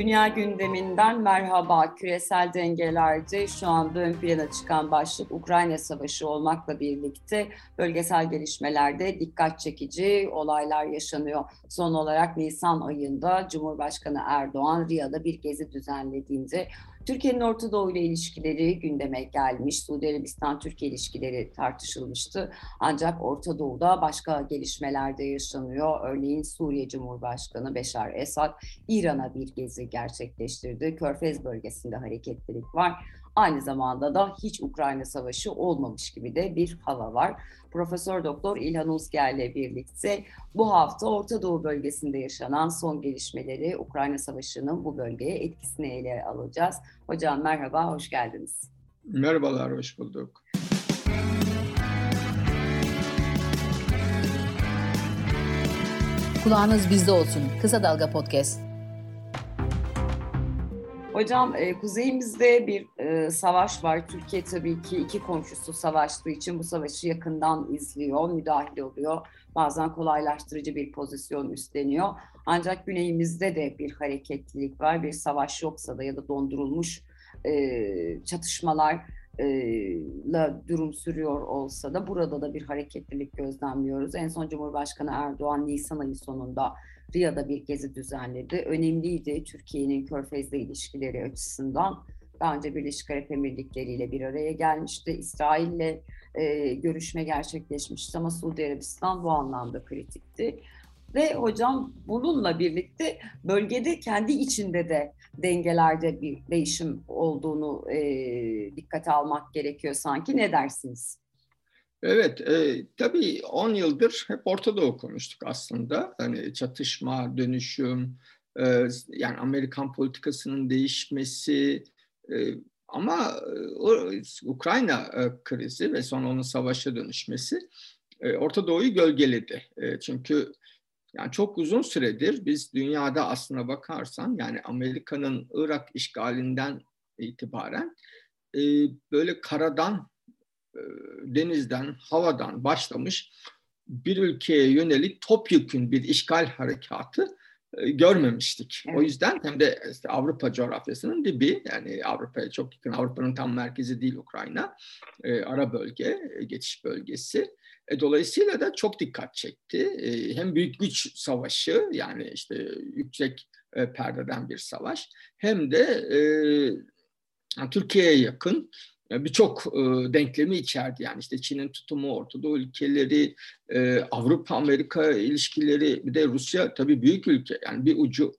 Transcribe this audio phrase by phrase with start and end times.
[0.00, 1.94] Dünya gündeminden merhaba.
[1.94, 7.48] Küresel dengelerde şu anda ön plana çıkan başlık Ukrayna Savaşı olmakla birlikte
[7.78, 11.44] bölgesel gelişmelerde dikkat çekici olaylar yaşanıyor.
[11.68, 16.68] Son olarak Nisan ayında Cumhurbaşkanı Erdoğan Riyad'da bir gezi düzenlediğinde
[17.06, 19.82] Türkiye'nin Orta Doğu ile ilişkileri gündeme gelmiş.
[19.82, 22.52] Suudi Arabistan-Türkiye ilişkileri tartışılmıştı.
[22.80, 26.00] Ancak Orta Doğu'da başka gelişmeler de yaşanıyor.
[26.10, 28.54] Örneğin Suriye Cumhurbaşkanı Beşar Esad
[28.88, 30.96] İran'a bir gezi gerçekleştirdi.
[30.96, 32.92] Körfez bölgesinde hareketlilik var.
[33.36, 37.42] Aynı zamanda da hiç Ukrayna Savaşı olmamış gibi de bir hava var.
[37.70, 44.18] Profesör Doktor İlhan Uzger ile birlikte bu hafta Orta Doğu bölgesinde yaşanan son gelişmeleri, Ukrayna
[44.18, 46.76] Savaşı'nın bu bölgeye etkisini ele alacağız.
[47.06, 48.70] Hocam merhaba, hoş geldiniz.
[49.04, 50.42] Merhabalar, hoş bulduk.
[56.44, 57.42] Kulağınız bizde olsun.
[57.62, 58.69] Kısa Dalga Podcast.
[61.20, 64.08] Hocam e, kuzeyimizde bir e, savaş var.
[64.08, 69.26] Türkiye tabii ki iki komşusu savaştığı için bu savaşı yakından izliyor, müdahil oluyor.
[69.54, 72.08] Bazen kolaylaştırıcı bir pozisyon üstleniyor.
[72.46, 75.02] Ancak güneyimizde de bir hareketlilik var.
[75.02, 77.02] Bir savaş yoksa da ya da dondurulmuş
[77.44, 79.06] e, çatışmalar
[80.32, 84.14] la durum sürüyor olsa da burada da bir hareketlilik gözlemliyoruz.
[84.14, 86.74] En son Cumhurbaşkanı Erdoğan Nisan ayı sonunda
[87.14, 88.56] Riyad'a bir gezi düzenledi.
[88.56, 92.04] Önemliydi Türkiye'nin Körfez'le ilişkileri açısından.
[92.40, 95.12] Daha önce Birleşik Arap Emirlikleri ile bir araya gelmişti.
[95.12, 96.00] İsrail'le
[96.34, 100.60] e, görüşme gerçekleşmişti ama Suudi Arabistan bu anlamda kritikti.
[101.14, 109.54] Ve hocam bununla birlikte bölgede kendi içinde de dengelerde bir değişim olduğunu e, dikkate almak
[109.54, 110.36] gerekiyor sanki.
[110.36, 111.19] Ne dersiniz?
[112.02, 116.14] Evet, e, tabii 10 yıldır hep Orta Doğu konuştuk aslında.
[116.18, 118.18] Hani çatışma, dönüşüm,
[118.60, 121.84] e, yani Amerikan politikasının değişmesi
[122.32, 122.54] e,
[122.88, 123.40] ama
[124.12, 127.68] e, Ukrayna e, krizi ve sonra onun savaşa dönüşmesi
[128.20, 129.62] e, Orta Doğu'yu gölgeledi.
[129.76, 130.52] E, çünkü
[131.14, 136.80] yani çok uzun süredir biz dünyada aslına bakarsan yani Amerika'nın Irak işgalinden
[137.18, 137.96] itibaren
[138.54, 138.60] e,
[139.12, 140.09] böyle karadan,
[141.24, 143.32] denizden, havadan başlamış
[143.90, 147.26] bir ülkeye yönelik topyekün bir işgal harekatı
[147.78, 148.82] e, görmemiştik.
[148.88, 148.98] Evet.
[148.98, 154.00] O yüzden hem de işte Avrupa coğrafyasının dibi yani Avrupa'ya çok yakın Avrupa'nın tam merkezi
[154.00, 154.76] değil Ukrayna.
[155.24, 157.50] E, ara bölge, e, geçiş bölgesi.
[157.88, 159.78] E, dolayısıyla da çok dikkat çekti.
[159.78, 165.08] E, hem büyük güç savaşı yani işte yüksek e, perdeden bir savaş
[165.38, 166.04] hem de
[167.70, 168.70] Türkiye'ye yakın
[169.10, 169.64] birçok
[170.14, 171.02] denklemi içerdi.
[171.02, 173.34] Yani işte Çin'in tutumu, Orta Doğu ülkeleri,
[174.10, 177.58] Avrupa-Amerika ilişkileri, bir de Rusya tabii büyük ülke.
[177.66, 178.32] Yani bir ucu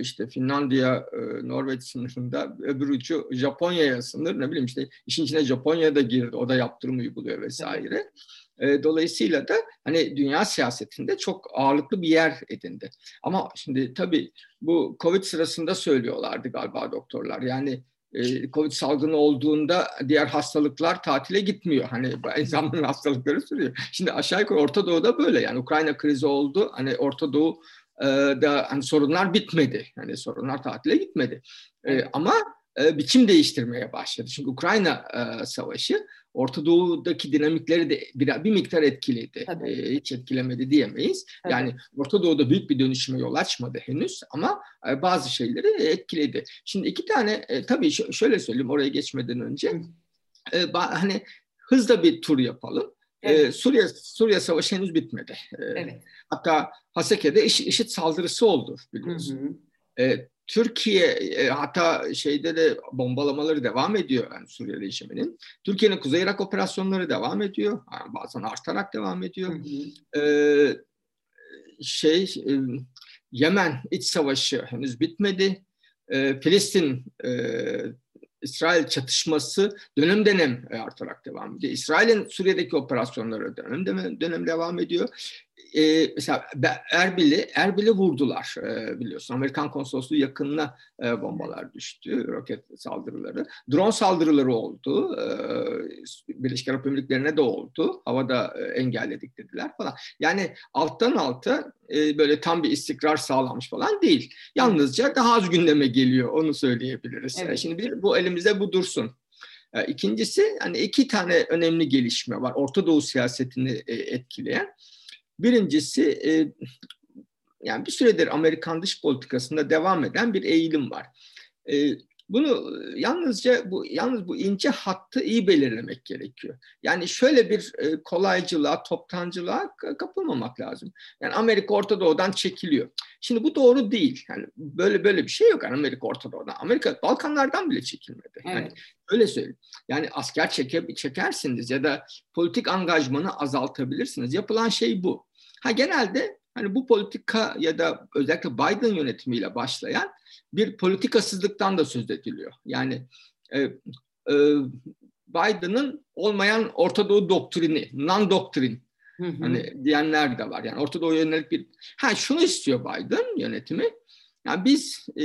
[0.00, 1.06] işte Finlandiya,
[1.42, 4.40] Norveç sınırında, öbür ucu Japonya'ya sınır.
[4.40, 6.36] Ne bileyim işte işin içine Japonya da girdi.
[6.36, 8.10] O da yaptırım uyguluyor vesaire.
[8.58, 9.54] E, dolayısıyla da
[9.84, 12.90] hani dünya siyasetinde çok ağırlıklı bir yer edindi.
[13.22, 17.42] Ama şimdi tabii bu Covid sırasında söylüyorlardı galiba doktorlar.
[17.42, 21.88] Yani e, Covid salgını olduğunda diğer hastalıklar tatile gitmiyor.
[21.88, 23.88] Hani insanların hastalıkları sürüyor.
[23.92, 26.70] Şimdi aşağı yukarı Orta Doğu'da böyle yani Ukrayna krizi oldu.
[26.74, 27.62] Hani Orta Doğu
[28.02, 28.06] e,
[28.42, 29.86] da hani sorunlar bitmedi.
[29.96, 31.42] Hani sorunlar tatile gitmedi.
[32.12, 32.34] ama
[32.78, 34.28] biçim değiştirmeye başladı.
[34.28, 35.04] Çünkü Ukrayna
[35.44, 39.46] savaşı Orta Doğu'daki dinamikleri de bir, bir miktar etkiledi.
[39.66, 41.26] E, hiç etkilemedi diyemeyiz.
[41.42, 41.52] Tabii.
[41.52, 46.44] Yani Orta Doğu'da büyük bir dönüşüme yol açmadı henüz ama e, bazı şeyleri etkiledi.
[46.64, 49.80] Şimdi iki tane e, tabii şöyle söyleyeyim oraya geçmeden önce.
[50.52, 51.24] E, hani
[51.58, 52.94] hızla bir tur yapalım.
[53.22, 53.40] Evet.
[53.40, 55.36] Ee, Suriye Suriye Savaşı henüz bitmedi.
[55.58, 56.02] Ee, evet.
[56.28, 59.38] Hatta Haseke'de IŞİD saldırısı oldu biliyorsun.
[59.38, 60.04] Hı hı.
[60.04, 65.38] Ee, Türkiye e, hatta şeyde de bombalamaları devam ediyor yani Suriye rejiminin.
[65.64, 67.80] Türkiye'nin Kuzey Irak operasyonları devam ediyor.
[67.92, 69.54] Yani bazen artarak devam ediyor.
[69.54, 69.58] Hı
[70.18, 70.20] hı.
[70.20, 70.76] Ee,
[71.82, 72.52] şey e,
[73.32, 75.64] Yemen iç savaşı henüz bitmedi.
[76.08, 77.30] Ee, Filistin e,
[78.42, 81.72] İsrail çatışması dönem dönem artarak devam ediyor.
[81.72, 85.08] İsrail'in Suriye'deki operasyonları dönem dönem, dönem devam ediyor
[85.74, 86.46] e, mesela
[86.92, 89.34] Erbil'i Erbil'i vurdular e, biliyorsun.
[89.34, 93.46] Amerikan konsolosluğu yakınına e, bombalar düştü, roket saldırıları.
[93.72, 95.16] Drone saldırıları oldu.
[95.20, 95.24] E,
[96.28, 98.02] Birleşik Arap Emirlikleri'ne de oldu.
[98.04, 99.94] Havada e, engelledik dediler falan.
[100.20, 104.34] Yani alttan alta e, böyle tam bir istikrar sağlanmış falan değil.
[104.54, 107.38] Yalnızca daha az gündeme geliyor onu söyleyebiliriz.
[107.44, 107.58] Evet.
[107.58, 109.10] Şimdi bir, bu elimizde bu dursun.
[109.74, 114.68] E, ikincisi hani iki tane önemli gelişme var Orta Doğu siyasetini e, etkileyen.
[115.42, 116.52] Birincisi e,
[117.62, 121.06] yani bir süredir Amerikan dış politikasında devam eden bir eğilim var.
[121.72, 121.94] E,
[122.30, 126.58] bunu yalnızca bu yalnız bu ince hattı iyi belirlemek gerekiyor.
[126.82, 130.92] Yani şöyle bir e, kolaycılığa, toptancılığa kapılmamak lazım.
[131.20, 132.90] Yani Amerika Orta Doğu'dan çekiliyor.
[133.20, 134.24] Şimdi bu doğru değil.
[134.28, 136.54] Yani böyle böyle bir şey yok yani Amerika Orta Doğu'dan.
[136.60, 138.28] Amerika Balkanlardan bile çekilmedi.
[138.34, 138.46] Evet.
[138.46, 138.68] Yani
[139.10, 139.58] öyle söyleyeyim.
[139.88, 144.34] Yani asker çeke, çekersiniz ya da politik angajmanı azaltabilirsiniz.
[144.34, 145.29] Yapılan şey bu.
[145.60, 150.10] Ha genelde hani bu politika ya da özellikle Biden yönetimiyle başlayan
[150.52, 152.52] bir politikasızlıktan da söz ediliyor.
[152.64, 153.06] Yani
[153.52, 153.74] e, e,
[155.28, 158.80] Biden'ın olmayan Orta Doğu doktrini, non-doktrin
[159.40, 160.64] hani diyenler de var.
[160.64, 161.66] Yani Orta Doğu yönelik bir...
[161.98, 163.84] Ha şunu istiyor Biden yönetimi.
[164.46, 165.24] Yani biz e,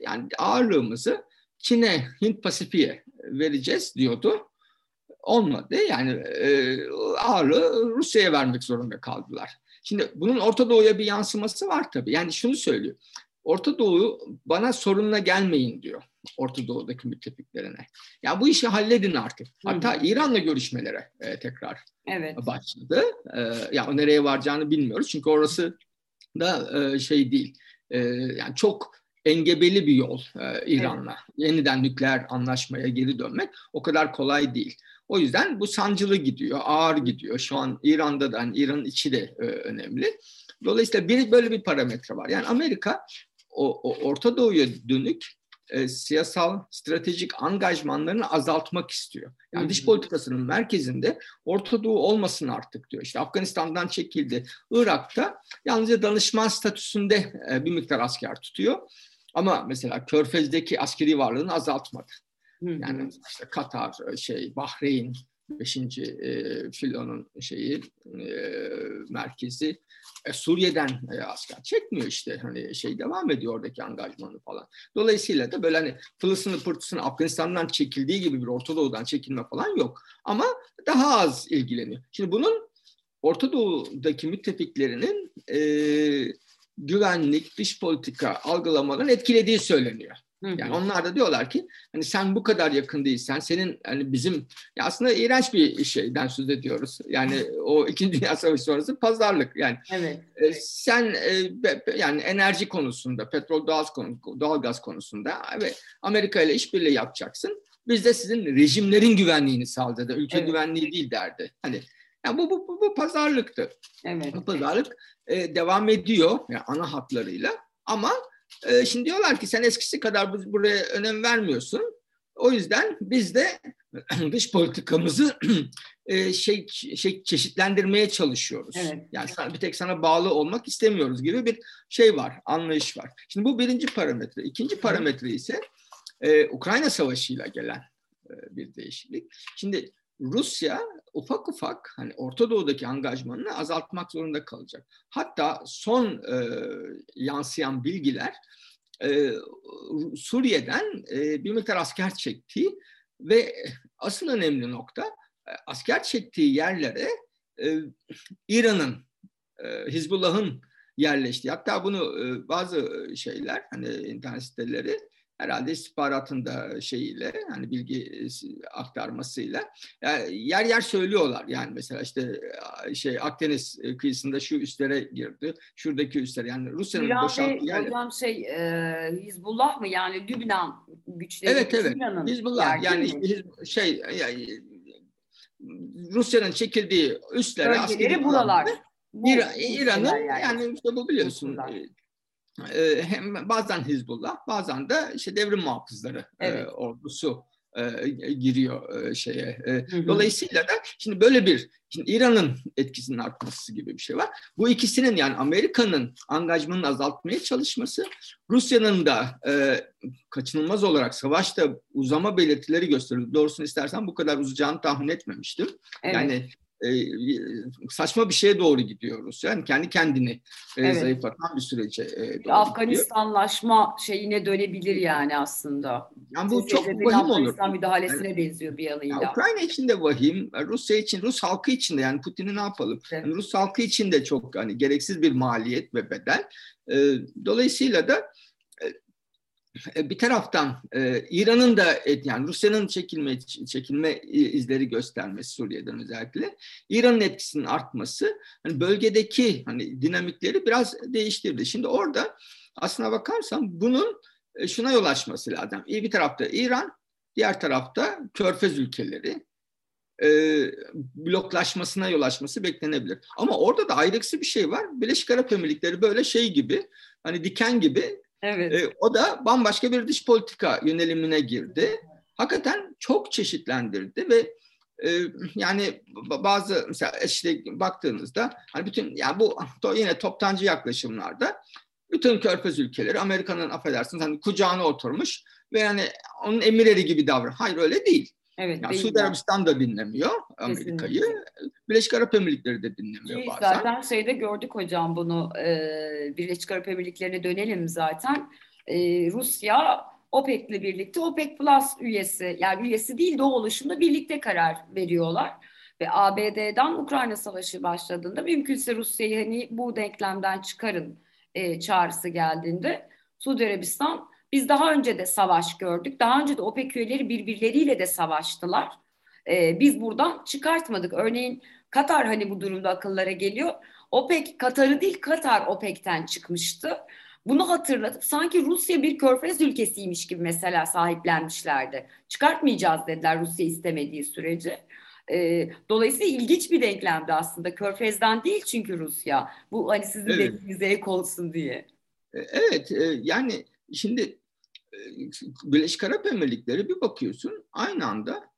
[0.00, 1.24] yani ağırlığımızı
[1.58, 4.49] Çin'e, Hint Pasifik'e vereceğiz diyordu.
[5.22, 5.76] Olmadı.
[5.88, 6.78] Yani e,
[7.18, 9.50] ağırlığı Rusya'ya vermek zorunda kaldılar.
[9.82, 12.12] Şimdi bunun Orta Doğu'ya bir yansıması var tabii.
[12.12, 12.96] Yani şunu söylüyor.
[13.44, 16.02] Orta Doğu bana sorunla gelmeyin diyor
[16.36, 17.86] Orta Doğu'daki müttefiklerine.
[18.22, 19.46] Ya bu işi halledin artık.
[19.64, 22.36] Hatta İran'la görüşmelere e, tekrar evet.
[22.36, 23.02] başladı.
[23.36, 23.40] E,
[23.72, 25.78] ya nereye varacağını bilmiyoruz çünkü orası
[26.40, 27.58] da e, şey değil.
[27.90, 27.98] E,
[28.38, 28.94] yani çok
[29.24, 31.12] engebeli bir yol e, İran'la.
[31.12, 31.34] Evet.
[31.36, 34.76] Yeniden nükleer anlaşmaya geri dönmek o kadar kolay değil.
[35.10, 37.38] O yüzden bu sancılı gidiyor, ağır gidiyor.
[37.38, 40.18] Şu an İran'da da, yani İran'ın içi de e, önemli.
[40.64, 42.28] Dolayısıyla bir böyle bir parametre var.
[42.28, 43.06] Yani Amerika
[43.50, 45.26] o, o Orta Doğu'ya dönük
[45.70, 49.32] e, siyasal stratejik angajmanlarını azaltmak istiyor.
[49.54, 53.02] Yani dış politikasının merkezinde Orta Doğu olmasın artık diyor.
[53.02, 54.44] İşte Afganistan'dan çekildi.
[54.70, 58.78] Irak'ta yalnızca danışman statüsünde e, bir miktar asker tutuyor.
[59.34, 62.12] Ama mesela Körfez'deki askeri varlığını azaltmadı.
[62.62, 65.14] Yani işte Katar, e, şey Bahreyn,
[65.50, 67.80] beşinci e, filonun şeyi
[68.20, 68.30] e,
[69.08, 69.80] merkezi
[70.24, 74.68] e, Suriye'den e, asker çekmiyor işte hani şey devam ediyor oradaki angajmanı falan.
[74.96, 80.02] Dolayısıyla da böyle hani fılısını pırtısını Afganistan'dan çekildiği gibi bir Orta Doğu'dan çekilme falan yok.
[80.24, 80.44] Ama
[80.86, 82.02] daha az ilgileniyor.
[82.12, 82.70] Şimdi bunun
[83.22, 85.60] Orta Doğu'daki müttefiklerinin e,
[86.78, 90.16] güvenlik, dış politika algılamalarını etkilediği söyleniyor.
[90.42, 94.46] Yani onlar da diyorlar ki hani sen bu kadar yakın değilsen senin hani bizim
[94.76, 96.98] ya aslında iğrenç bir şeyden söz ediyoruz.
[97.08, 99.76] Yani o İkinci Dünya Savaşı sonrası pazarlık yani.
[99.92, 100.20] Evet.
[100.36, 101.52] E, sen e,
[101.96, 103.84] yani enerji konusunda, petrol doğal
[104.40, 105.72] doğal gaz konusunda ve
[106.02, 107.62] Amerika ile işbirliği yapacaksın.
[107.88, 110.14] Biz de sizin rejimlerin güvenliğini sağladı.
[110.16, 110.46] Ülke evet.
[110.46, 111.52] güvenliği değil derdi.
[111.62, 111.80] Hani
[112.26, 113.70] yani bu, bu, bu, bu pazarlıktı.
[114.04, 114.34] Evet.
[114.34, 114.96] Bu pazarlık
[115.26, 117.52] e, devam ediyor yani ana hatlarıyla
[117.86, 118.10] ama
[118.66, 122.00] e, şimdi diyorlar ki sen eskisi kadar buraya önem vermiyorsun.
[122.34, 123.60] O yüzden biz de
[124.32, 125.36] dış politikamızı
[126.06, 126.66] e, şey,
[126.96, 128.76] şey çeşitlendirmeye çalışıyoruz.
[128.78, 129.08] Evet.
[129.12, 131.58] Yani sana, bir tek sana bağlı olmak istemiyoruz gibi bir
[131.88, 133.10] şey var, anlayış var.
[133.28, 134.42] Şimdi bu birinci parametre.
[134.42, 135.60] İkinci parametre ise
[136.20, 137.82] e, Ukrayna Savaşı'yla gelen
[138.30, 139.32] e, bir değişiklik.
[139.56, 140.80] Şimdi Rusya
[141.12, 144.86] ufak ufak hani Orta Doğu'daki angajmanını azaltmak zorunda kalacak.
[145.10, 146.36] Hatta son e,
[147.14, 148.34] yansıyan bilgiler
[149.02, 149.32] e,
[150.16, 152.78] Suriye'den e, bir miktar asker çektiği
[153.20, 153.54] ve
[153.98, 155.02] asıl önemli nokta
[155.48, 157.08] e, asker çektiği yerlere
[157.62, 157.78] e,
[158.48, 159.04] İran'ın,
[159.64, 160.62] e, Hizbullah'ın
[160.96, 161.50] yerleştiği.
[161.50, 164.98] Hatta bunu e, bazı şeyler hani internet siteleri
[165.40, 168.26] herhalde istihbaratın da şeyiyle hani bilgi e,
[168.72, 169.64] aktarmasıyla.
[170.02, 171.44] Yani yer yer söylüyorlar.
[171.48, 172.40] Yani mesela işte
[172.94, 176.48] şey Akdeniz e, kıyısında şu üstlere girdi şuradaki üstlere.
[176.48, 177.86] Yani Rusya'nın boşalttığı yerler.
[177.86, 179.88] Hocam şey e, Hizbullah mı?
[179.88, 181.96] Yani Lübnan güçleri Evet evet.
[182.26, 182.82] Hizbullah.
[182.82, 184.60] yani işte, şey yani,
[186.12, 188.66] Rusya'nın çekildiği üstlere askeri buralar.
[189.58, 191.58] İran'ın yani işte bu biliyorsun
[192.74, 196.66] e, hem bazen Hizbullah bazen de işte devrim muhafızları evet.
[196.66, 197.44] e, ordusu
[197.76, 199.58] e, giriyor e, şeye.
[199.66, 200.06] E, hı hı.
[200.06, 204.28] Dolayısıyla da şimdi böyle bir şimdi İran'ın etkisinin artması gibi bir şey var.
[204.58, 208.04] Bu ikisinin yani Amerika'nın angajmanını azaltmaya çalışması,
[208.50, 209.84] Rusya'nın da e,
[210.30, 213.34] kaçınılmaz olarak savaşta uzama belirtileri gösteriyor.
[213.34, 215.68] Doğrusunu istersen bu kadar uzayacağını tahmin etmemiştim.
[216.02, 216.14] Evet.
[216.14, 216.48] Yani e,
[217.90, 219.44] saçma bir şeye doğru gidiyoruz.
[219.44, 220.40] Yani kendi kendini e,
[220.76, 221.00] evet.
[221.00, 224.18] zayıflatan bir sürece e, doğru Afganistanlaşma gidiyor.
[224.18, 226.10] şeyine dönebilir yani aslında.
[226.36, 227.30] Yani bu çok vahim olur.
[227.30, 229.22] Afganistan müdahalesine yani, benziyor bir yanıyla.
[229.22, 233.00] Ya Ukrayna için de vahim, Rusya için, Rus halkı için de yani Putin'i ne yapalım?
[233.12, 233.24] Evet.
[233.26, 236.44] Yani Rus halkı için de çok hani gereksiz bir maliyet ve bedel.
[236.92, 236.96] E,
[237.44, 238.32] dolayısıyla da
[239.96, 246.56] bir taraftan e, İran'ın da yani Rusya'nın çekilme çekilme izleri göstermesi Suriye'den özellikle
[246.88, 251.66] İran'ın etkisinin artması hani bölgedeki hani dinamikleri biraz değiştirdi.
[251.66, 252.36] Şimdi orada
[252.76, 254.20] aslına bakarsam bunun
[254.56, 255.84] e, şuna yol açması lazım.
[255.86, 256.92] Bir tarafta İran,
[257.36, 259.46] diğer tarafta Körfez ülkeleri
[260.22, 260.28] e,
[261.14, 263.18] bloklaşmasına yol açması beklenebilir.
[263.36, 265.00] Ama orada da ayrıksı bir şey var.
[265.00, 266.86] Birleşik Arap Emirlikleri böyle şey gibi
[267.22, 268.74] hani diken gibi Evet.
[268.74, 272.00] E, o da bambaşka bir dış politika yönelimine girdi.
[272.34, 274.54] Hakikaten çok çeşitlendirdi ve
[275.08, 275.22] e,
[275.54, 279.58] yani bazı mesela işte baktığınızda hani bütün yani bu
[279.96, 281.62] yine toptancı yaklaşımlarda
[282.10, 285.42] bütün körfez ülkeleri Amerika'nın affedersiniz hani kucağına oturmuş
[285.72, 286.02] ve yani
[286.44, 287.52] onun emirleri gibi davran.
[287.52, 288.32] Hayır öyle değil.
[288.60, 291.22] Evet, yani Suudi Arabistan da dinlemiyor Amerika'yı.
[291.88, 293.74] Birleşik Arap Emirlikleri de dinlemiyor Ki bazen.
[293.74, 295.50] Zaten şeyde gördük hocam bunu.
[295.58, 295.68] E,
[296.36, 298.50] Birleşik Arap Emirlikleri'ne dönelim zaten.
[298.86, 298.96] E,
[299.30, 305.52] Rusya OPEC'le birlikte OPEC Plus üyesi yani üyesi değil de o oluşumda birlikte karar veriyorlar.
[306.00, 311.18] Ve ABD'den Ukrayna Savaşı başladığında mümkünse Rusya'yı hani bu denklemden çıkarın
[311.54, 316.20] e, çağrısı geldiğinde Suudi Arabistan biz daha önce de savaş gördük.
[316.20, 318.88] Daha önce de OPEC üyeleri birbirleriyle de savaştılar.
[319.48, 321.12] Ee, biz buradan çıkartmadık.
[321.12, 323.74] Örneğin Katar hani bu durumda akıllara geliyor.
[324.10, 326.96] OPEC Katar'ı değil Katar OPEC'ten çıkmıştı.
[327.46, 332.06] Bunu hatırlatıp sanki Rusya bir körfez ülkesiymiş gibi mesela sahiplenmişlerdi.
[332.28, 334.80] Çıkartmayacağız dediler Rusya istemediği sürece.
[335.32, 337.74] E, dolayısıyla ilginç bir denklemdi aslında.
[337.74, 339.50] Körfez'den değil çünkü Rusya.
[339.70, 340.52] Bu hani sizin evet.
[340.52, 341.86] dediğinize ek olsun diye.
[342.34, 344.38] E, evet e, yani şimdi
[345.64, 348.50] Birleşik Arap Emirlikleri bir bakıyorsun aynı anda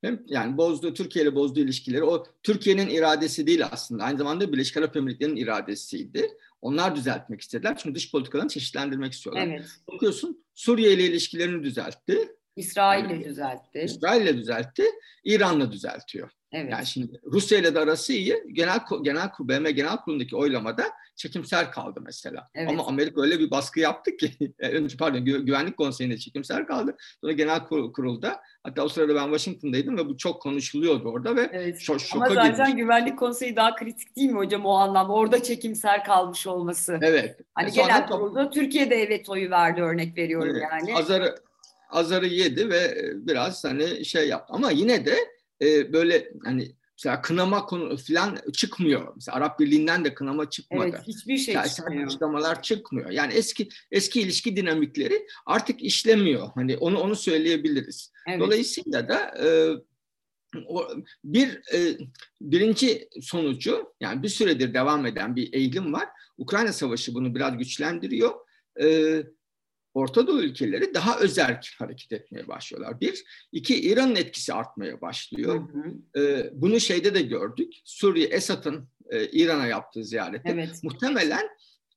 [0.00, 4.76] hem yani bozdu Türkiye ile bozduğu ilişkileri o Türkiye'nin iradesi değil aslında aynı zamanda Birleşik
[4.76, 6.38] Arap Emirlikleri'nin iradesiydi.
[6.62, 9.46] Onlar düzeltmek istediler çünkü dış politikalarını çeşitlendirmek istiyorlar.
[9.46, 9.66] Evet.
[9.92, 12.35] Bakıyorsun Suriye ile ilişkilerini düzeltti.
[12.56, 13.78] İsrail ile düzeltti.
[13.78, 14.84] İsrail ile düzeltti.
[15.24, 16.30] İran'la düzeltiyor.
[16.52, 16.72] Evet.
[16.72, 18.42] Yani şimdi Rusya ile de arası iyi.
[18.52, 20.84] Genel genel BM Genel Kurulu'ndaki oylamada
[21.16, 22.48] çekimser kaldı mesela.
[22.54, 22.70] Evet.
[22.70, 26.96] Ama Amerika öyle bir baskı yaptı ki e, önce pardon Güvenlik Konseyi'nde çekimser kaldı.
[27.20, 31.80] Sonra Genel Kurul'da hatta o sırada ben Washington'daydım ve bu çok konuşuluyordu orada ve evet.
[31.80, 32.82] şo şoka Ama zaten girmiş.
[32.82, 35.12] Güvenlik Konseyi daha kritik değil mi hocam o anlamda?
[35.12, 36.98] Orada çekimser kalmış olması.
[37.02, 37.40] Evet.
[37.54, 40.62] Hani e Genel Kurul'da Türkiye'de evet oyu verdi örnek veriyorum evet.
[40.72, 40.96] yani.
[40.96, 41.45] Azarı
[41.90, 44.52] azarı yedi ve e, biraz hani şey yaptı.
[44.54, 45.16] Ama yine de
[45.62, 49.12] e, böyle hani mesela kınama konu falan çıkmıyor.
[49.14, 50.88] Mesela Arap Birliği'nden de kınama çıkmadı.
[50.90, 52.06] Evet, hiçbir şey yani çıkmıyor.
[52.06, 53.10] Açıklamalar çıkmıyor.
[53.10, 56.48] Yani eski eski ilişki dinamikleri artık işlemiyor.
[56.54, 58.12] Hani onu onu söyleyebiliriz.
[58.28, 58.40] Evet.
[58.40, 59.48] Dolayısıyla da e,
[60.66, 60.88] o,
[61.24, 61.98] bir e,
[62.40, 66.08] birinci sonucu yani bir süredir devam eden bir eğilim var.
[66.38, 68.34] Ukrayna Savaşı bunu biraz güçlendiriyor.
[68.82, 68.86] E,
[69.96, 73.00] Orta Doğu ülkeleri daha özerk hareket etmeye başlıyorlar.
[73.00, 75.54] Bir, iki İran'ın etkisi artmaya başlıyor.
[75.54, 76.20] Hı hı.
[76.20, 77.72] Ee, bunu şeyde de gördük.
[77.84, 80.50] Suriye Esad'ın e, İran'a yaptığı ziyarette.
[80.50, 80.82] Evet.
[80.82, 81.48] Muhtemelen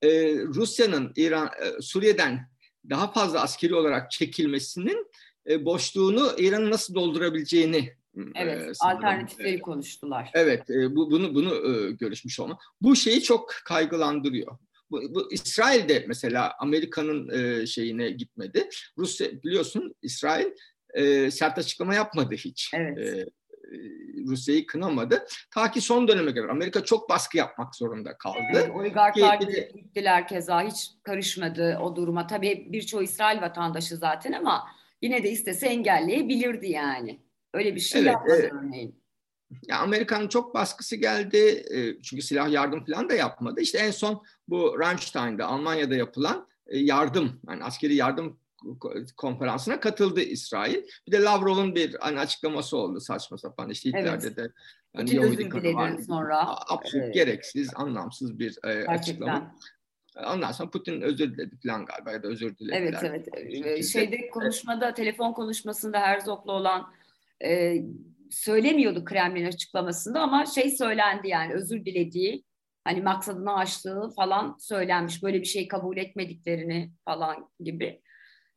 [0.02, 2.50] e, Rusya'nın İran e, Suriye'den
[2.90, 5.08] daha fazla askeri olarak çekilmesinin
[5.50, 7.94] e, boşluğunu İran'ın nasıl doldurabileceğini
[8.36, 10.32] Evet, e, alternatifleri e, konuştular.
[10.34, 12.58] Evet, e, bu bunu bunu e, görüşmüş olma.
[12.82, 14.58] Bu şeyi çok kaygılandırıyor
[14.92, 18.70] bu, bu İsrail'de mesela Amerika'nın e, şeyine gitmedi.
[18.98, 20.48] Rusya biliyorsun İsrail
[20.94, 22.72] e, sert açıklama yapmadı hiç.
[22.74, 22.98] Evet.
[22.98, 23.26] E,
[24.28, 25.26] Rusya'yı kınamadı.
[25.54, 28.38] Ta ki son döneme kadar Amerika çok baskı yapmak zorunda kaldı.
[28.54, 32.28] Evet, oligarklar ki, gittiler keza hiç karışmadı o duruma.
[32.28, 34.68] Tabii birçoğu İsrail vatandaşı zaten ama
[35.02, 37.20] yine de istese engelleyebilirdi yani.
[37.54, 38.54] Öyle bir şey evet, yapmadı evet.
[38.54, 38.99] örneğin.
[39.68, 41.66] Ya Amerika'nın çok baskısı geldi
[42.04, 43.62] çünkü silah yardım falan da yapmadı.
[43.62, 48.40] İşte en son bu Ramstein'de Almanya'da yapılan yardım yani askeri yardım
[49.18, 50.84] konferansına katıldı İsrail.
[51.08, 54.38] Bir de Lavrov'un bir hani açıklaması oldu saçma sapan işte Hitler'de evet.
[54.38, 54.52] de
[54.96, 55.98] hani Yahudi kanı var.
[56.08, 56.48] Sonra.
[56.48, 57.14] Absolut evet.
[57.14, 59.56] gereksiz, anlamsız bir e, açıklama.
[60.34, 63.00] Ondan sonra Putin özür diledi falan galiba ya da özür dilediler.
[63.04, 63.86] Evet evet.
[63.86, 66.94] Şeyde konuşmada, telefon konuşmasında Herzog'la olan
[67.44, 67.76] e,
[68.30, 72.44] söylemiyordu Kremlin açıklamasında ama şey söylendi yani özür dilediği
[72.84, 75.24] hani maksadını aştığı falan söylenmiş.
[75.24, 78.02] Böyle bir şey kabul etmediklerini falan gibi.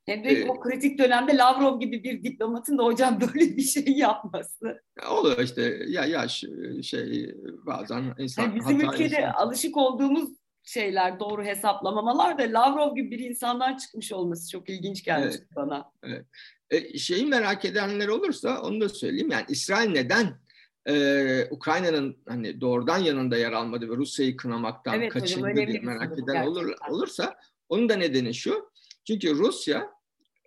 [0.06, 3.84] Hem de ee, o kritik dönemde Lavrov gibi bir diplomatın da hocam böyle bir şey
[3.86, 4.82] yapması.
[5.10, 6.44] Oluyor işte ya yaş
[6.82, 7.34] şey
[7.66, 9.32] bazen insan yani Bizim ülkede insan.
[9.32, 10.30] alışık olduğumuz
[10.64, 15.92] şeyler doğru hesaplamamalar da Lavrov gibi bir insandan çıkmış olması çok ilginç gelmiş evet, bana.
[16.02, 16.26] Evet.
[16.72, 19.30] E, şeyi merak edenler olursa onu da söyleyeyim.
[19.30, 20.38] Yani İsrail neden
[20.88, 26.46] e, Ukrayna'nın hani doğrudan yanında yer almadı ve Rusya'yı kınamaktan evet, kaçındı diye merak eden
[26.46, 27.36] olur, olursa
[27.68, 28.70] onun da nedeni şu.
[29.06, 29.90] Çünkü Rusya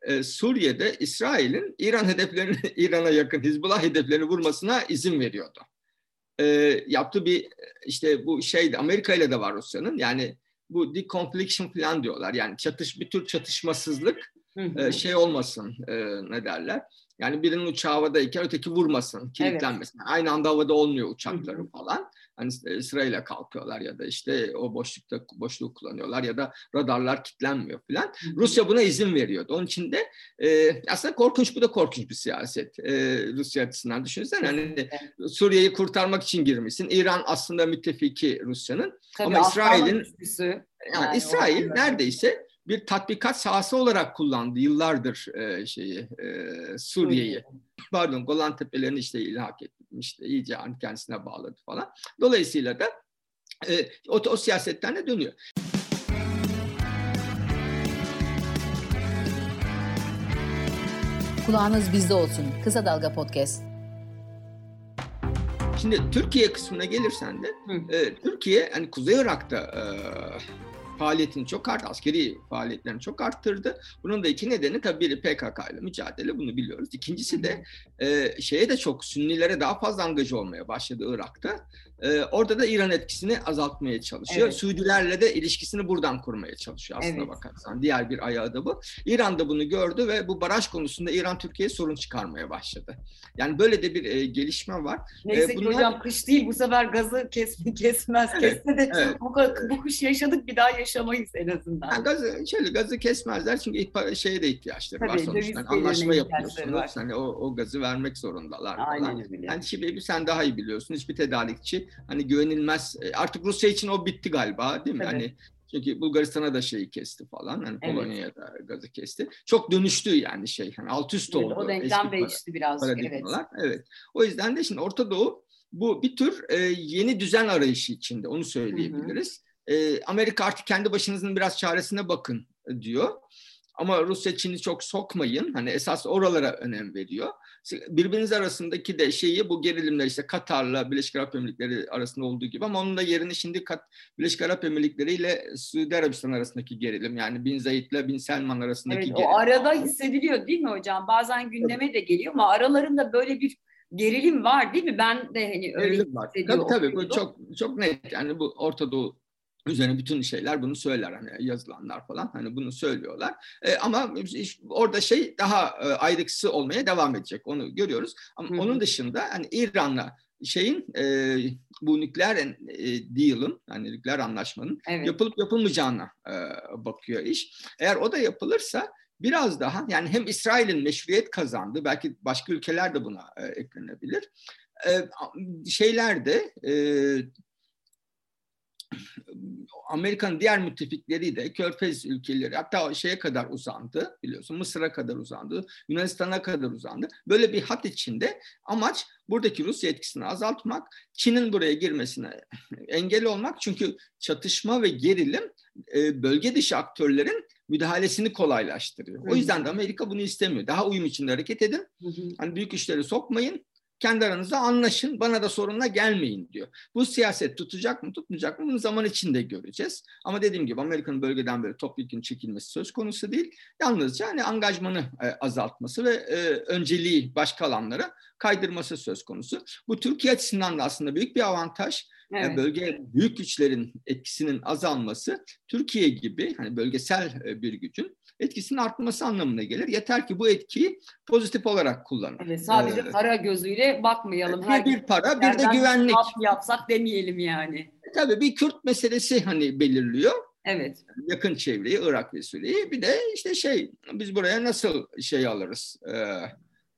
[0.01, 5.59] e, Suriye'de İsrail'in İran hedeflerini, İran'a yakın Hizbullah hedeflerini vurmasına izin veriyordu.
[6.39, 6.45] E,
[6.87, 7.47] yaptığı bir
[7.85, 10.37] işte bu şeydi Amerika ile de var Rusya'nın yani
[10.69, 12.33] bu deconfliction falan diyorlar.
[12.33, 14.33] Yani çatış bir tür çatışmasızlık
[14.77, 15.95] e, şey olmasın e,
[16.31, 16.81] ne derler.
[17.19, 19.99] Yani birinin uçağı havadayken öteki vurmasın, kilitlenmesin.
[19.99, 20.09] Evet.
[20.11, 21.69] Aynı anda havada olmuyor uçakları Hı-hı.
[21.69, 22.11] falan.
[22.37, 22.51] Hani
[22.83, 28.13] sırayla kalkıyorlar ya da işte o boşlukta boşluğu kullanıyorlar ya da radarlar kilitlenmiyor falan.
[28.35, 29.53] Rusya buna izin veriyordu.
[29.55, 32.79] Onun için de e, aslında korkunç bu da korkunç bir siyaset.
[32.79, 32.93] E,
[33.33, 34.89] Rusya açısından düşünsene hani
[35.27, 36.89] Suriye'yi kurtarmak için girmişsin.
[36.89, 38.99] İran aslında müttefiki Rusya'nın.
[39.19, 40.61] Ama İsrail'in yani,
[40.93, 47.43] yani İsrail neredeyse bir tatbikat sahası olarak kullandı yıllardır e, şeyi e, Suriye'yi.
[47.91, 50.25] Pardon Golan Tepelerini işte ilhak etmişti.
[50.25, 51.89] iyice kendisine bağladı falan.
[52.21, 52.85] Dolayısıyla da
[53.69, 55.33] e, o, o siyasetten de dönüyor.
[61.45, 62.45] Kulağınız bizde olsun.
[62.63, 63.63] Kısa Dalga Podcast.
[65.81, 67.47] Şimdi Türkiye kısmına gelirsen de
[67.89, 69.83] e, Türkiye hani Kuzey Irak'ta e,
[70.97, 73.81] faaliyetini çok arttı, askeri faaliyetlerini çok arttırdı.
[74.03, 76.89] Bunun da iki nedeni tabii biri PKK ile mücadele, bunu biliyoruz.
[76.91, 77.63] İkincisi de
[77.99, 81.67] e, şeye de çok, Sünnilere daha fazla angaj olmaya başladı Irak'ta.
[82.01, 84.47] E, orada da İran etkisini azaltmaya çalışıyor.
[84.47, 84.55] Evet.
[84.55, 87.27] Suudilerle de ilişkisini buradan kurmaya çalışıyor aslında evet.
[87.27, 87.81] bakarsan.
[87.81, 88.81] Diğer bir ayağı da bu.
[89.05, 92.97] İran da bunu gördü ve bu baraj konusunda İran Türkiye'ye sorun çıkarmaya başladı.
[93.37, 94.99] Yani böyle de bir e, gelişme var.
[95.25, 95.73] Neyse e, bunlar...
[95.73, 98.29] hocam kış değil bu sefer gazı kes, kesmez.
[98.33, 99.21] Evet, Kesse de evet.
[99.21, 99.35] bu,
[99.69, 101.87] bu kış yaşadık bir daha yaşamayız en azından.
[101.91, 105.59] Yani gazı, şöyle, gazı kesmezler çünkü ihbar, şeye de ihtiyaçları Tabii, var sonuçta.
[105.59, 106.95] Yani anlaşma yapıyorsunuz.
[106.95, 108.75] Hani o, o gazı vermek zorundalar.
[108.87, 109.45] Aynen öyle.
[109.45, 110.95] Yani şimdi sen daha iyi biliyorsun.
[110.95, 112.95] Hiçbir tedarikçi hani güvenilmez.
[113.01, 115.03] E, artık Rusya için o bitti galiba değil mi?
[115.03, 115.13] Tabii.
[115.13, 115.35] Hani
[115.71, 117.63] çünkü Bulgaristan'a da şeyi kesti falan.
[117.63, 117.95] Hani evet.
[117.95, 119.29] Polonya'ya da gazı kesti.
[119.45, 120.73] Çok dönüştü yani şey.
[120.75, 121.55] Hani alt üst evet, oldu.
[121.57, 122.89] O denklem değişti biraz.
[122.89, 123.23] Evet.
[123.57, 123.85] evet.
[124.13, 128.27] O yüzden de şimdi Orta Doğu bu bir tür e, yeni düzen arayışı içinde.
[128.27, 129.43] Onu söyleyebiliriz.
[129.69, 129.77] Hı hı.
[129.77, 132.47] E, Amerika artık kendi başınızın biraz çaresine bakın
[132.81, 133.13] diyor.
[133.77, 135.53] Ama Rusya Çin'i çok sokmayın.
[135.53, 137.27] Hani esas oralara önem veriyor.
[137.87, 142.81] Birbiriniz arasındaki de şeyi bu gerilimler işte Katar'la Birleşik Arap Emirlikleri arasında olduğu gibi ama
[142.81, 143.83] onun da yerini şimdi Kat,
[144.19, 148.99] Birleşik Arap Emirlikleri ile Suudi Arabistan arasındaki gerilim yani Bin Zayed ile Bin Selman arasındaki
[148.99, 149.25] evet, gerilim.
[149.25, 151.07] O arada hissediliyor değil mi hocam?
[151.07, 153.57] Bazen gündeme de geliyor ama aralarında böyle bir
[153.95, 154.97] gerilim var değil mi?
[154.97, 156.29] Ben de hani öyle gerilim var.
[156.47, 158.11] Tabii tabii bu çok çok net.
[158.11, 159.17] Yani bu Orta Doğu
[159.65, 163.33] üzerine bütün şeyler bunu söyler hani yazılanlar falan hani bunu söylüyorlar.
[163.61, 164.13] E, ama
[164.69, 168.15] orada şey daha e, ayrıksı olmaya devam edecek onu görüyoruz.
[168.35, 168.61] Ama Hı-hı.
[168.61, 171.35] onun dışında hani İran'la şeyin e,
[171.81, 172.55] bu nükleer e,
[173.15, 175.07] deal'ın hani nükleer anlaşmanın evet.
[175.07, 176.33] yapılıp yapılmayacağına e,
[176.85, 177.65] bakıyor iş.
[177.79, 183.05] Eğer o da yapılırsa biraz daha yani hem İsrail'in meşruiyet kazandı belki başka ülkeler de
[183.05, 184.29] buna e, eklenebilir.
[184.87, 184.91] E,
[185.69, 186.73] şeyler de e,
[189.89, 196.41] Amerika'nın diğer müttefikleri de Körfez ülkeleri hatta şeye kadar uzandı biliyorsun Mısır'a kadar uzandı, Yunanistan'a
[196.41, 197.07] kadar uzandı.
[197.27, 202.41] Böyle bir hat içinde amaç buradaki Rusya etkisini azaltmak, Çin'in buraya girmesine
[202.87, 203.61] engel olmak.
[203.61, 205.51] Çünkü çatışma ve gerilim
[205.95, 209.27] e, bölge dışı aktörlerin müdahalesini kolaylaştırıyor.
[209.31, 210.67] O yüzden de Amerika bunu istemiyor.
[210.67, 211.87] Daha uyum içinde hareket edin.
[212.37, 213.65] Hani büyük işleri sokmayın
[213.99, 216.67] kendi aranızda anlaşın, bana da sorunla gelmeyin diyor.
[216.95, 220.03] Bu siyaset tutacak mı, tutmayacak mı bunu zaman içinde göreceğiz.
[220.25, 223.55] Ama dediğim gibi Amerika'nın bölgeden böyle topyekun çekilmesi söz konusu değil.
[223.81, 229.65] Yalnızca hani angajmanı e, azaltması ve e, önceliği başka alanlara kaydırması söz konusu.
[229.87, 232.07] Bu Türkiye açısından da aslında büyük bir avantaj.
[232.31, 232.43] Evet.
[232.43, 239.25] Yani bölge büyük güçlerin etkisinin azalması Türkiye gibi hani bölgesel e, bir gücün etkisinin artması
[239.25, 239.87] anlamına gelir.
[239.87, 242.37] Yeter ki bu etkiyi pozitif olarak kullanın.
[242.45, 244.61] Evet, sadece ee, para gözüyle bakmayalım.
[244.61, 246.15] Bir, Her bir para bir de güvenlik.
[246.41, 247.79] yapsak demeyelim yani.
[247.79, 250.33] E, tabii bir Kürt meselesi hani belirliyor.
[250.65, 250.97] Evet.
[251.27, 252.91] Yakın çevreyi, Irak ve Suriye'yi.
[252.91, 255.97] Bir de işte şey, biz buraya nasıl şey alırız?
[256.13, 256.41] Ee,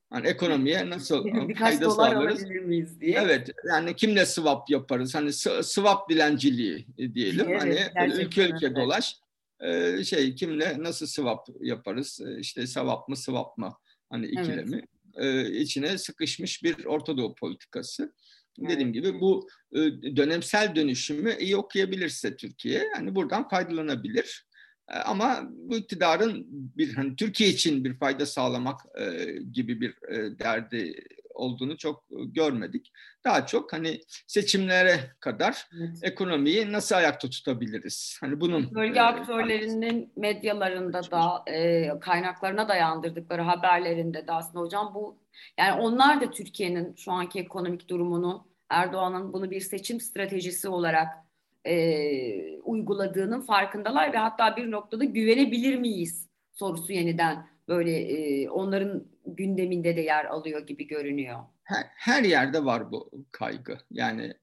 [0.10, 1.28] Hani ekonomiye nasıl
[1.60, 2.44] fayda sağlarız?
[2.44, 3.20] miyiz diye.
[3.24, 5.16] Evet yani kimle swap yaparız?
[5.16, 7.48] Hani swap dilenciliği diyelim.
[7.50, 9.16] Evet, hani ülke ülke dolaş.
[9.62, 12.22] Ee, şey kimle nasıl swap yaparız?
[12.40, 13.74] İşte swap mı swap mı?
[14.10, 14.86] Hani ikilemi.
[15.16, 15.46] Evet.
[15.48, 18.14] Ee, içine sıkışmış bir Orta Doğu politikası.
[18.60, 18.70] Evet.
[18.70, 19.78] Dediğim gibi bu e,
[20.16, 24.48] dönemsel dönüşümü iyi okuyabilirse Türkiye yani buradan faydalanabilir.
[25.06, 30.96] Ama bu iktidarın bir hani Türkiye için bir fayda sağlamak e, gibi bir e, derdi
[31.38, 32.92] olduğunu çok görmedik.
[33.26, 35.98] Daha çok hani seçimlere kadar evet.
[36.02, 38.18] ekonomiyi nasıl ayakta tutabiliriz?
[38.22, 45.20] Hani bunun bölge e, aktörlerinin medyalarında da e, kaynaklarına dayandırdıkları haberlerinde de aslında hocam bu
[45.58, 51.08] yani onlar da Türkiye'nin şu anki ekonomik durumunu Erdoğan'ın bunu bir seçim stratejisi olarak
[51.66, 59.04] e, uyguladığının farkındalar ve hatta bir noktada güvenebilir miyiz sorusu yeniden böyle e, onların
[59.36, 61.40] gündeminde de yer alıyor gibi görünüyor.
[61.64, 63.78] Her, her yerde var bu kaygı.
[63.92, 64.34] Yani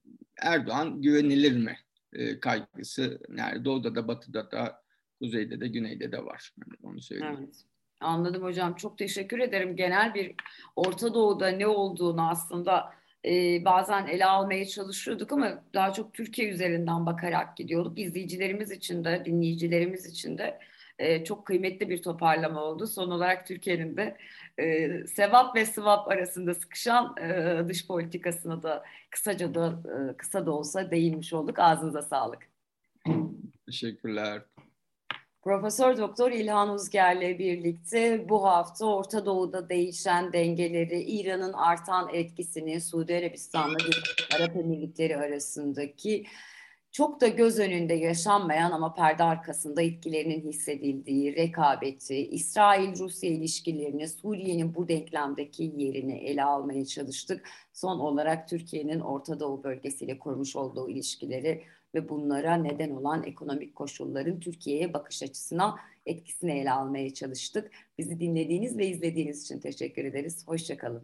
[0.41, 1.77] Erdoğan güvenilir mi
[2.13, 3.19] e, kaygısı.
[3.37, 4.81] Yani doğuda da batıda da
[5.19, 6.53] kuzeyde de güneyde de var.
[6.57, 7.37] Yani onu söyleyeyim.
[7.39, 7.55] Evet.
[7.99, 8.75] Anladım hocam.
[8.75, 9.75] Çok teşekkür ederim.
[9.75, 10.35] Genel bir
[10.75, 12.93] Orta Doğu'da ne olduğunu aslında
[13.25, 17.99] e, bazen ele almaya çalışıyorduk ama daha çok Türkiye üzerinden bakarak gidiyorduk.
[17.99, 20.59] İzleyicilerimiz için de, dinleyicilerimiz için de
[20.99, 22.87] e, çok kıymetli bir toparlama oldu.
[22.87, 24.17] Son olarak Türkiye'nin de
[24.57, 30.51] e, sevap ve sıvap arasında sıkışan e, dış politikasına da kısaca da e, kısa da
[30.51, 31.59] olsa değinmiş olduk.
[31.59, 32.49] Ağzınıza sağlık.
[33.65, 34.41] Teşekkürler.
[35.45, 43.15] Profesör Doktor İlhan Uzger'le birlikte bu hafta Orta Doğu'da değişen dengeleri, İran'ın artan etkisini, Suudi
[43.15, 43.77] Arabistan'la
[44.35, 46.25] Arap Emirlikleri arasındaki
[46.95, 54.87] çok da göz önünde yaşanmayan ama perde arkasında etkilerinin hissedildiği rekabeti, İsrail-Rusya ilişkilerini, Suriye'nin bu
[54.87, 57.49] denklemdeki yerini ele almaya çalıştık.
[57.73, 61.63] Son olarak Türkiye'nin Orta Doğu bölgesiyle kurmuş olduğu ilişkileri
[61.95, 67.71] ve bunlara neden olan ekonomik koşulların Türkiye'ye bakış açısına etkisini ele almaya çalıştık.
[67.97, 70.47] Bizi dinlediğiniz ve izlediğiniz için teşekkür ederiz.
[70.47, 71.03] Hoşçakalın.